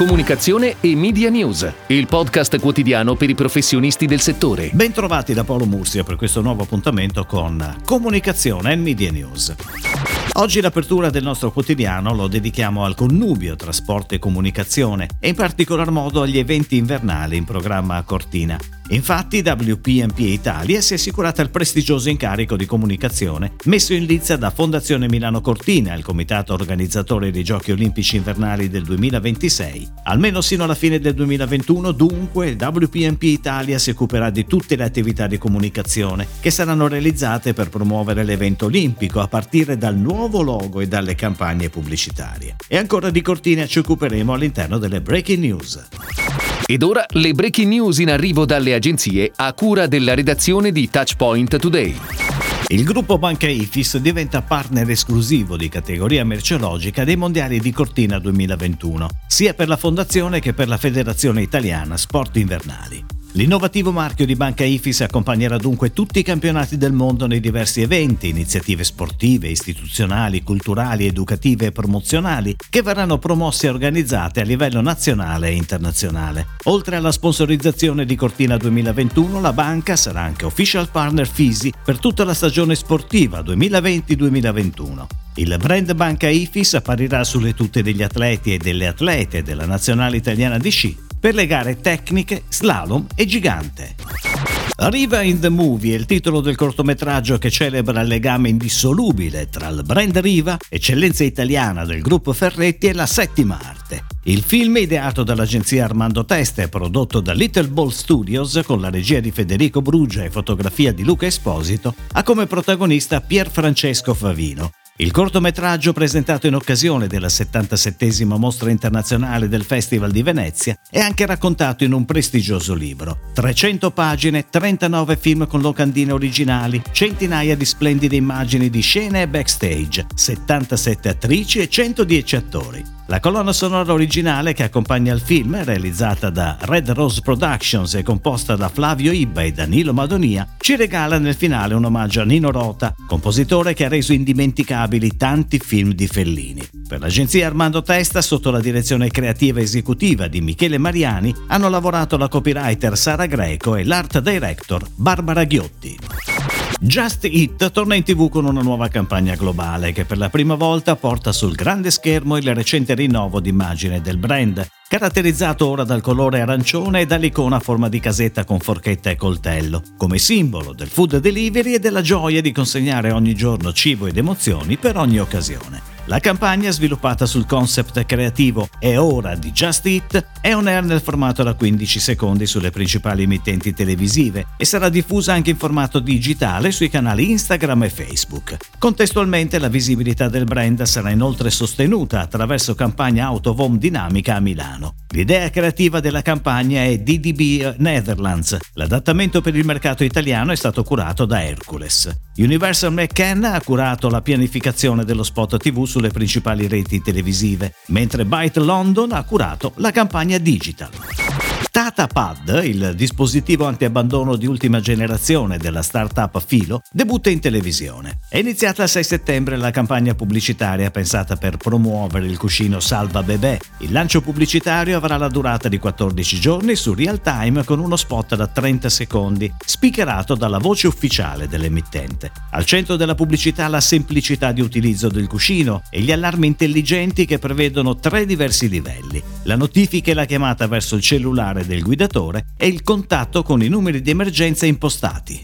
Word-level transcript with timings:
comunicazione 0.00 0.76
e 0.80 0.96
media 0.96 1.28
news, 1.28 1.70
il 1.88 2.06
podcast 2.06 2.58
quotidiano 2.58 3.16
per 3.16 3.28
i 3.28 3.34
professionisti 3.34 4.06
del 4.06 4.20
settore. 4.20 4.70
Bentrovati 4.72 5.34
da 5.34 5.44
Paolo 5.44 5.66
Mursia 5.66 6.04
per 6.04 6.16
questo 6.16 6.40
nuovo 6.40 6.62
appuntamento 6.62 7.26
con 7.26 7.76
Comunicazione 7.84 8.72
e 8.72 8.76
Media 8.76 9.10
News. 9.10 9.54
Oggi 10.36 10.62
l'apertura 10.62 11.10
del 11.10 11.22
nostro 11.22 11.52
quotidiano 11.52 12.14
lo 12.14 12.28
dedichiamo 12.28 12.82
al 12.82 12.94
connubio 12.94 13.56
trasporto 13.56 14.14
e 14.14 14.18
comunicazione 14.18 15.06
e 15.20 15.28
in 15.28 15.34
particolar 15.34 15.90
modo 15.90 16.22
agli 16.22 16.38
eventi 16.38 16.78
invernali 16.78 17.36
in 17.36 17.44
programma 17.44 17.96
a 17.96 18.02
Cortina. 18.02 18.79
Infatti 18.90 19.42
WPMP 19.44 20.18
Italia 20.18 20.80
si 20.80 20.94
è 20.94 20.96
assicurata 20.96 21.42
il 21.42 21.50
prestigioso 21.50 22.08
incarico 22.08 22.56
di 22.56 22.66
comunicazione 22.66 23.52
messo 23.64 23.94
in 23.94 24.04
lizza 24.04 24.36
da 24.36 24.50
Fondazione 24.50 25.08
Milano 25.08 25.40
Cortina, 25.40 25.94
il 25.94 26.02
comitato 26.02 26.54
organizzatore 26.54 27.30
dei 27.30 27.44
Giochi 27.44 27.70
Olimpici 27.70 28.16
Invernali 28.16 28.68
del 28.68 28.82
2026. 28.82 29.88
Almeno 30.04 30.40
sino 30.40 30.64
alla 30.64 30.74
fine 30.74 30.98
del 30.98 31.14
2021 31.14 31.92
dunque 31.92 32.56
WPMP 32.58 33.22
Italia 33.22 33.78
si 33.78 33.90
occuperà 33.90 34.30
di 34.30 34.44
tutte 34.44 34.74
le 34.74 34.84
attività 34.84 35.28
di 35.28 35.38
comunicazione 35.38 36.26
che 36.40 36.50
saranno 36.50 36.88
realizzate 36.88 37.52
per 37.52 37.68
promuovere 37.68 38.24
l'evento 38.24 38.66
olimpico 38.66 39.20
a 39.20 39.28
partire 39.28 39.78
dal 39.78 39.96
nuovo 39.96 40.42
logo 40.42 40.80
e 40.80 40.88
dalle 40.88 41.14
campagne 41.14 41.68
pubblicitarie. 41.68 42.56
E 42.66 42.76
ancora 42.76 43.10
di 43.10 43.22
Cortina 43.22 43.66
ci 43.66 43.78
occuperemo 43.78 44.32
all'interno 44.32 44.78
delle 44.78 45.00
Breaking 45.00 45.38
News. 45.44 46.39
Ed 46.70 46.84
ora 46.84 47.04
le 47.14 47.32
breaking 47.32 47.66
news 47.66 47.98
in 47.98 48.10
arrivo 48.10 48.44
dalle 48.44 48.74
agenzie 48.74 49.32
a 49.34 49.52
cura 49.54 49.88
della 49.88 50.14
redazione 50.14 50.70
di 50.70 50.88
Touchpoint 50.88 51.58
Today. 51.58 51.98
Il 52.68 52.84
gruppo 52.84 53.18
Banca 53.18 53.48
Ifis 53.48 53.96
diventa 53.96 54.40
partner 54.40 54.88
esclusivo 54.88 55.56
di 55.56 55.68
categoria 55.68 56.24
merceologica 56.24 57.02
dei 57.02 57.16
mondiali 57.16 57.58
di 57.58 57.72
Cortina 57.72 58.20
2021, 58.20 59.08
sia 59.26 59.52
per 59.52 59.66
la 59.66 59.76
fondazione 59.76 60.38
che 60.38 60.52
per 60.52 60.68
la 60.68 60.76
Federazione 60.76 61.42
Italiana 61.42 61.96
Sport 61.96 62.36
Invernali. 62.36 63.04
L'innovativo 63.34 63.92
marchio 63.92 64.26
di 64.26 64.34
Banca 64.34 64.64
Ifis 64.64 65.02
accompagnerà 65.02 65.56
dunque 65.56 65.92
tutti 65.92 66.18
i 66.18 66.24
campionati 66.24 66.76
del 66.76 66.92
mondo 66.92 67.28
nei 67.28 67.38
diversi 67.38 67.80
eventi, 67.80 68.28
iniziative 68.28 68.82
sportive, 68.82 69.46
istituzionali, 69.46 70.42
culturali, 70.42 71.06
educative 71.06 71.66
e 71.66 71.72
promozionali 71.72 72.56
che 72.68 72.82
verranno 72.82 73.18
promossi 73.18 73.66
e 73.66 73.68
organizzate 73.68 74.40
a 74.40 74.44
livello 74.44 74.80
nazionale 74.80 75.48
e 75.48 75.54
internazionale. 75.54 76.46
Oltre 76.64 76.96
alla 76.96 77.12
sponsorizzazione 77.12 78.04
di 78.04 78.16
Cortina 78.16 78.56
2021, 78.56 79.40
la 79.40 79.52
banca 79.52 79.94
sarà 79.94 80.22
anche 80.22 80.44
official 80.44 80.90
partner 80.90 81.28
Fisi 81.28 81.72
per 81.84 82.00
tutta 82.00 82.24
la 82.24 82.34
stagione 82.34 82.74
sportiva 82.74 83.42
2020-2021. 83.42 85.06
Il 85.36 85.56
brand 85.56 85.94
Banca 85.94 86.28
Ifis 86.28 86.74
apparirà 86.74 87.22
sulle 87.22 87.54
tute 87.54 87.84
degli 87.84 88.02
atleti 88.02 88.54
e 88.54 88.58
delle 88.58 88.88
atlete 88.88 89.44
della 89.44 89.66
nazionale 89.66 90.16
italiana 90.16 90.58
di 90.58 90.70
sci 90.70 91.08
per 91.20 91.34
le 91.34 91.46
gare 91.46 91.80
tecniche, 91.80 92.44
slalom 92.48 93.06
e 93.14 93.26
gigante. 93.26 93.94
Riva 94.82 95.20
in 95.20 95.40
the 95.40 95.50
Movie 95.50 95.94
è 95.94 95.98
il 95.98 96.06
titolo 96.06 96.40
del 96.40 96.56
cortometraggio 96.56 97.36
che 97.36 97.50
celebra 97.50 98.00
il 98.00 98.08
legame 98.08 98.48
indissolubile 98.48 99.50
tra 99.50 99.68
il 99.68 99.82
brand 99.84 100.16
Riva, 100.16 100.56
eccellenza 100.70 101.22
italiana 101.22 101.84
del 101.84 102.00
gruppo 102.00 102.32
Ferretti, 102.32 102.86
e 102.86 102.94
la 102.94 103.04
settima 103.04 103.60
arte. 103.62 104.04
Il 104.24 104.42
film, 104.42 104.78
ideato 104.78 105.22
dall'agenzia 105.22 105.84
Armando 105.84 106.24
Testa 106.24 106.62
e 106.62 106.68
prodotto 106.68 107.20
da 107.20 107.34
Little 107.34 107.68
Ball 107.68 107.90
Studios 107.90 108.58
con 108.64 108.80
la 108.80 108.88
regia 108.88 109.20
di 109.20 109.30
Federico 109.30 109.82
Brugia 109.82 110.24
e 110.24 110.30
fotografia 110.30 110.92
di 110.94 111.04
Luca 111.04 111.26
Esposito, 111.26 111.94
ha 112.12 112.22
come 112.22 112.46
protagonista 112.46 113.20
Pier 113.20 113.50
Francesco 113.50 114.14
Favino, 114.14 114.70
il 115.00 115.12
cortometraggio 115.12 115.94
presentato 115.94 116.46
in 116.46 116.54
occasione 116.54 117.06
della 117.06 117.30
77 117.30 118.26
Mostra 118.26 118.68
Internazionale 118.68 119.48
del 119.48 119.64
Festival 119.64 120.10
di 120.10 120.22
Venezia 120.22 120.76
è 120.90 120.98
anche 121.00 121.24
raccontato 121.24 121.84
in 121.84 121.94
un 121.94 122.04
prestigioso 122.04 122.74
libro. 122.74 123.30
300 123.32 123.92
pagine, 123.92 124.50
39 124.50 125.16
film 125.16 125.46
con 125.46 125.62
locandine 125.62 126.12
originali, 126.12 126.82
centinaia 126.92 127.56
di 127.56 127.64
splendide 127.64 128.16
immagini 128.16 128.68
di 128.68 128.80
scene 128.82 129.22
e 129.22 129.28
backstage, 129.28 130.04
77 130.14 131.08
attrici 131.08 131.60
e 131.60 131.68
110 131.70 132.36
attori. 132.36 132.84
La 133.10 133.18
colonna 133.18 133.52
sonora 133.52 133.92
originale 133.92 134.52
che 134.52 134.62
accompagna 134.62 135.12
il 135.12 135.18
film, 135.18 135.64
realizzata 135.64 136.30
da 136.30 136.56
Red 136.60 136.90
Rose 136.90 137.20
Productions 137.22 137.94
e 137.94 138.04
composta 138.04 138.54
da 138.54 138.68
Flavio 138.68 139.10
Ibba 139.10 139.42
e 139.42 139.50
Danilo 139.50 139.92
Madonia, 139.92 140.46
ci 140.60 140.76
regala 140.76 141.18
nel 141.18 141.34
finale 141.34 141.74
un 141.74 141.84
omaggio 141.84 142.20
a 142.20 142.24
Nino 142.24 142.52
Rota, 142.52 142.94
compositore 143.08 143.74
che 143.74 143.86
ha 143.86 143.88
reso 143.88 144.12
indimenticabili 144.12 145.16
tanti 145.16 145.58
film 145.58 145.92
di 145.92 146.06
Fellini. 146.06 146.62
Per 146.86 147.00
l'agenzia 147.00 147.48
Armando 147.48 147.82
Testa, 147.82 148.22
sotto 148.22 148.52
la 148.52 148.60
direzione 148.60 149.08
creativa 149.08 149.58
esecutiva 149.58 150.28
di 150.28 150.40
Michele 150.40 150.78
Mariani, 150.78 151.34
hanno 151.48 151.68
lavorato 151.68 152.16
la 152.16 152.28
copywriter 152.28 152.96
Sara 152.96 153.26
Greco 153.26 153.74
e 153.74 153.82
l'art 153.82 154.20
director 154.20 154.86
Barbara 154.94 155.42
Ghiotti. 155.42 155.98
Just 156.82 157.26
Eat 157.26 157.72
torna 157.72 157.94
in 157.94 158.04
tv 158.04 158.30
con 158.30 158.46
una 158.46 158.62
nuova 158.62 158.88
campagna 158.88 159.34
globale 159.34 159.92
che 159.92 160.06
per 160.06 160.16
la 160.16 160.30
prima 160.30 160.54
volta 160.54 160.96
porta 160.96 161.30
sul 161.30 161.54
grande 161.54 161.90
schermo 161.90 162.38
il 162.38 162.54
recente 162.54 162.94
rinnovo 162.94 163.38
d'immagine 163.38 164.00
del 164.00 164.16
brand, 164.16 164.66
caratterizzato 164.88 165.68
ora 165.68 165.84
dal 165.84 166.00
colore 166.00 166.40
arancione 166.40 167.02
e 167.02 167.06
dall'icona 167.06 167.56
a 167.56 167.60
forma 167.60 167.90
di 167.90 168.00
casetta 168.00 168.44
con 168.44 168.60
forchetta 168.60 169.10
e 169.10 169.16
coltello, 169.16 169.82
come 169.98 170.16
simbolo 170.16 170.72
del 170.72 170.88
food 170.88 171.18
delivery 171.18 171.74
e 171.74 171.80
della 171.80 172.00
gioia 172.00 172.40
di 172.40 172.50
consegnare 172.50 173.10
ogni 173.10 173.34
giorno 173.34 173.74
cibo 173.74 174.06
ed 174.06 174.16
emozioni 174.16 174.78
per 174.78 174.96
ogni 174.96 175.20
occasione. 175.20 175.99
La 176.06 176.18
campagna, 176.18 176.70
sviluppata 176.70 177.26
sul 177.26 177.46
concept 177.46 178.04
creativo 178.04 178.68
È 178.78 178.98
ora 178.98 179.34
di 179.34 179.52
Just 179.52 179.86
Eat, 179.86 180.26
è 180.40 180.54
on 180.54 180.66
air 180.66 180.82
nel 180.82 181.00
formato 181.00 181.42
da 181.42 181.54
15 181.54 182.00
secondi 182.00 182.46
sulle 182.46 182.70
principali 182.70 183.22
emittenti 183.22 183.72
televisive 183.72 184.46
e 184.56 184.64
sarà 184.64 184.88
diffusa 184.88 185.32
anche 185.32 185.50
in 185.50 185.56
formato 185.56 186.00
digitale 186.00 186.72
sui 186.72 186.88
canali 186.88 187.30
Instagram 187.30 187.84
e 187.84 187.90
Facebook. 187.90 188.56
Contestualmente 188.78 189.58
la 189.58 189.68
visibilità 189.68 190.28
del 190.28 190.44
brand 190.44 190.82
sarà 190.82 191.10
inoltre 191.10 191.50
sostenuta 191.50 192.20
attraverso 192.20 192.74
campagna 192.74 193.30
home 193.32 193.78
dinamica 193.78 194.36
a 194.36 194.40
Milano. 194.40 194.94
L'idea 195.12 195.50
creativa 195.50 196.00
della 196.00 196.22
campagna 196.22 196.84
è 196.84 196.98
DDB 196.98 197.74
Netherlands. 197.78 198.56
L'adattamento 198.74 199.40
per 199.40 199.56
il 199.56 199.64
mercato 199.64 200.04
italiano 200.04 200.52
è 200.52 200.56
stato 200.56 200.82
curato 200.82 201.24
da 201.24 201.42
Hercules. 201.42 202.08
Universal 202.42 202.90
McCann 202.90 203.44
ha 203.44 203.60
curato 203.60 204.08
la 204.08 204.22
pianificazione 204.22 205.04
dello 205.04 205.22
spot 205.22 205.58
TV 205.58 205.84
sulle 205.84 206.08
principali 206.08 206.68
reti 206.68 207.02
televisive, 207.02 207.74
mentre 207.88 208.24
Byte 208.24 208.60
London 208.60 209.12
ha 209.12 209.22
curato 209.24 209.72
la 209.76 209.90
campagna 209.90 210.38
digital. 210.38 211.19
TataPad, 211.82 212.60
il 212.64 212.92
dispositivo 212.94 213.64
anti-abbandono 213.64 214.36
di 214.36 214.44
ultima 214.44 214.80
generazione 214.80 215.56
della 215.56 215.80
startup 215.80 216.38
Filo, 216.44 216.82
debutta 216.92 217.30
in 217.30 217.40
televisione. 217.40 218.18
È 218.28 218.36
iniziata 218.36 218.82
il 218.82 218.90
6 218.90 219.02
settembre 219.02 219.56
la 219.56 219.70
campagna 219.70 220.14
pubblicitaria 220.14 220.90
pensata 220.90 221.36
per 221.36 221.56
promuovere 221.56 222.26
il 222.26 222.36
cuscino 222.36 222.80
Salva 222.80 223.22
Bebè. 223.22 223.56
Il 223.78 223.92
lancio 223.92 224.20
pubblicitario 224.20 224.98
avrà 224.98 225.16
la 225.16 225.28
durata 225.28 225.70
di 225.70 225.78
14 225.78 226.38
giorni 226.38 226.76
su 226.76 226.92
real 226.92 227.22
time 227.22 227.64
con 227.64 227.78
uno 227.78 227.96
spot 227.96 228.36
da 228.36 228.46
30 228.46 228.90
secondi, 228.90 229.50
speakerato 229.64 230.34
dalla 230.34 230.58
voce 230.58 230.86
ufficiale 230.86 231.48
dell'emittente. 231.48 232.30
Al 232.50 232.66
centro 232.66 232.96
della 232.96 233.14
pubblicità 233.14 233.66
la 233.68 233.80
semplicità 233.80 234.52
di 234.52 234.60
utilizzo 234.60 235.08
del 235.08 235.26
cuscino 235.26 235.80
e 235.88 236.02
gli 236.02 236.12
allarmi 236.12 236.46
intelligenti 236.46 237.24
che 237.24 237.38
prevedono 237.38 237.96
tre 237.96 238.26
diversi 238.26 238.68
livelli. 238.68 239.22
La 239.44 239.56
notifica 239.56 240.10
e 240.10 240.14
la 240.14 240.26
chiamata 240.26 240.66
verso 240.66 240.96
il 240.96 241.02
cellulare 241.02 241.64
del 241.64 241.82
guidatore 241.82 242.46
e 242.58 242.66
il 242.66 242.82
contatto 242.82 243.42
con 243.42 243.62
i 243.62 243.68
numeri 243.68 244.02
di 244.02 244.10
emergenza 244.10 244.66
impostati. 244.66 245.40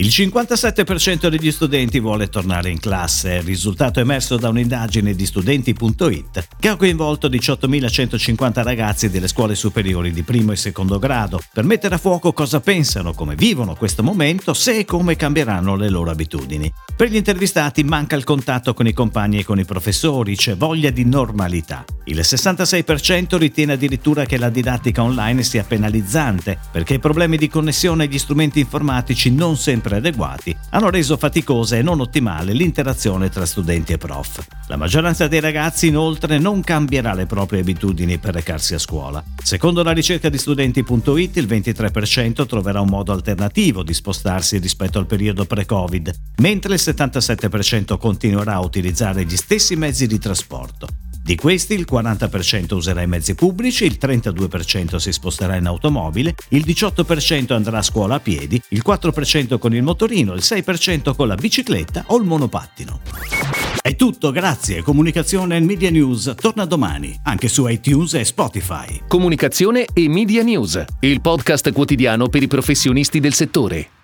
Il 0.00 0.06
57% 0.06 1.26
degli 1.26 1.50
studenti 1.50 1.98
vuole 1.98 2.28
tornare 2.28 2.70
in 2.70 2.78
classe, 2.78 3.40
risultato 3.40 3.98
emerso 3.98 4.36
da 4.36 4.48
un'indagine 4.48 5.12
di 5.12 5.26
studenti.it 5.26 6.46
che 6.60 6.68
ha 6.68 6.76
coinvolto 6.76 7.26
18.150 7.28 8.62
ragazzi 8.62 9.10
delle 9.10 9.26
scuole 9.26 9.56
superiori 9.56 10.12
di 10.12 10.22
primo 10.22 10.52
e 10.52 10.56
secondo 10.56 11.00
grado 11.00 11.40
per 11.52 11.64
mettere 11.64 11.96
a 11.96 11.98
fuoco 11.98 12.32
cosa 12.32 12.60
pensano, 12.60 13.12
come 13.12 13.34
vivono 13.34 13.74
questo 13.74 14.04
momento, 14.04 14.54
se 14.54 14.78
e 14.78 14.84
come 14.84 15.16
cambieranno 15.16 15.74
le 15.74 15.88
loro 15.88 16.12
abitudini. 16.12 16.72
Per 16.94 17.10
gli 17.10 17.16
intervistati 17.16 17.82
manca 17.82 18.14
il 18.14 18.22
contatto 18.22 18.74
con 18.74 18.86
i 18.86 18.92
compagni 18.92 19.40
e 19.40 19.44
con 19.44 19.58
i 19.58 19.64
professori, 19.64 20.36
c'è 20.36 20.56
voglia 20.56 20.90
di 20.90 21.06
normalità. 21.06 21.84
Il 22.04 22.20
66% 22.20 23.36
ritiene 23.36 23.72
addirittura 23.72 24.24
che 24.26 24.38
la 24.38 24.48
didattica 24.48 25.02
online 25.02 25.42
sia 25.42 25.64
penalizzante 25.64 26.56
perché 26.70 26.94
i 26.94 26.98
problemi 27.00 27.36
di 27.36 27.48
connessione 27.48 28.04
agli 28.04 28.18
strumenti 28.18 28.60
informatici 28.60 29.30
non 29.32 29.56
sempre 29.56 29.87
sempre 29.88 29.96
adeguati, 29.96 30.56
hanno 30.70 30.90
reso 30.90 31.16
faticosa 31.16 31.76
e 31.76 31.82
non 31.82 32.00
ottimale 32.00 32.52
l'interazione 32.52 33.30
tra 33.30 33.46
studenti 33.46 33.94
e 33.94 33.98
prof. 33.98 34.46
La 34.68 34.76
maggioranza 34.76 35.26
dei 35.26 35.40
ragazzi 35.40 35.88
inoltre 35.88 36.38
non 36.38 36.62
cambierà 36.62 37.14
le 37.14 37.26
proprie 37.26 37.60
abitudini 37.60 38.18
per 38.18 38.34
recarsi 38.34 38.74
a 38.74 38.78
scuola. 38.78 39.24
Secondo 39.42 39.82
la 39.82 39.92
ricerca 39.92 40.28
di 40.28 40.38
studenti.it 40.38 41.36
il 41.36 41.46
23% 41.46 42.46
troverà 42.46 42.80
un 42.80 42.88
modo 42.88 43.12
alternativo 43.12 43.82
di 43.82 43.94
spostarsi 43.94 44.58
rispetto 44.58 44.98
al 44.98 45.06
periodo 45.06 45.46
pre-Covid, 45.46 46.12
mentre 46.38 46.74
il 46.74 46.80
77% 46.82 47.96
continuerà 47.98 48.54
a 48.54 48.64
utilizzare 48.64 49.24
gli 49.24 49.36
stessi 49.36 49.74
mezzi 49.74 50.06
di 50.06 50.18
trasporto. 50.18 51.07
Di 51.28 51.36
questi 51.36 51.74
il 51.74 51.86
40% 51.86 52.72
userà 52.72 53.02
i 53.02 53.06
mezzi 53.06 53.34
pubblici, 53.34 53.84
il 53.84 53.98
32% 54.00 54.96
si 54.96 55.12
sposterà 55.12 55.56
in 55.56 55.66
automobile, 55.66 56.34
il 56.48 56.64
18% 56.66 57.52
andrà 57.52 57.76
a 57.76 57.82
scuola 57.82 58.14
a 58.14 58.20
piedi, 58.20 58.58
il 58.70 58.82
4% 58.82 59.58
con 59.58 59.74
il 59.74 59.82
motorino, 59.82 60.32
il 60.32 60.40
6% 60.42 61.14
con 61.14 61.28
la 61.28 61.34
bicicletta 61.34 62.04
o 62.06 62.16
il 62.16 62.24
monopattino. 62.24 63.00
È 63.78 63.94
tutto, 63.94 64.30
grazie. 64.30 64.80
Comunicazione 64.80 65.58
e 65.58 65.60
Media 65.60 65.90
News 65.90 66.32
torna 66.40 66.64
domani, 66.64 67.14
anche 67.24 67.48
su 67.48 67.66
iTunes 67.66 68.14
e 68.14 68.24
Spotify. 68.24 69.02
Comunicazione 69.06 69.84
e 69.92 70.08
Media 70.08 70.42
News, 70.42 70.82
il 71.00 71.20
podcast 71.20 71.70
quotidiano 71.72 72.28
per 72.28 72.42
i 72.42 72.48
professionisti 72.48 73.20
del 73.20 73.34
settore. 73.34 73.97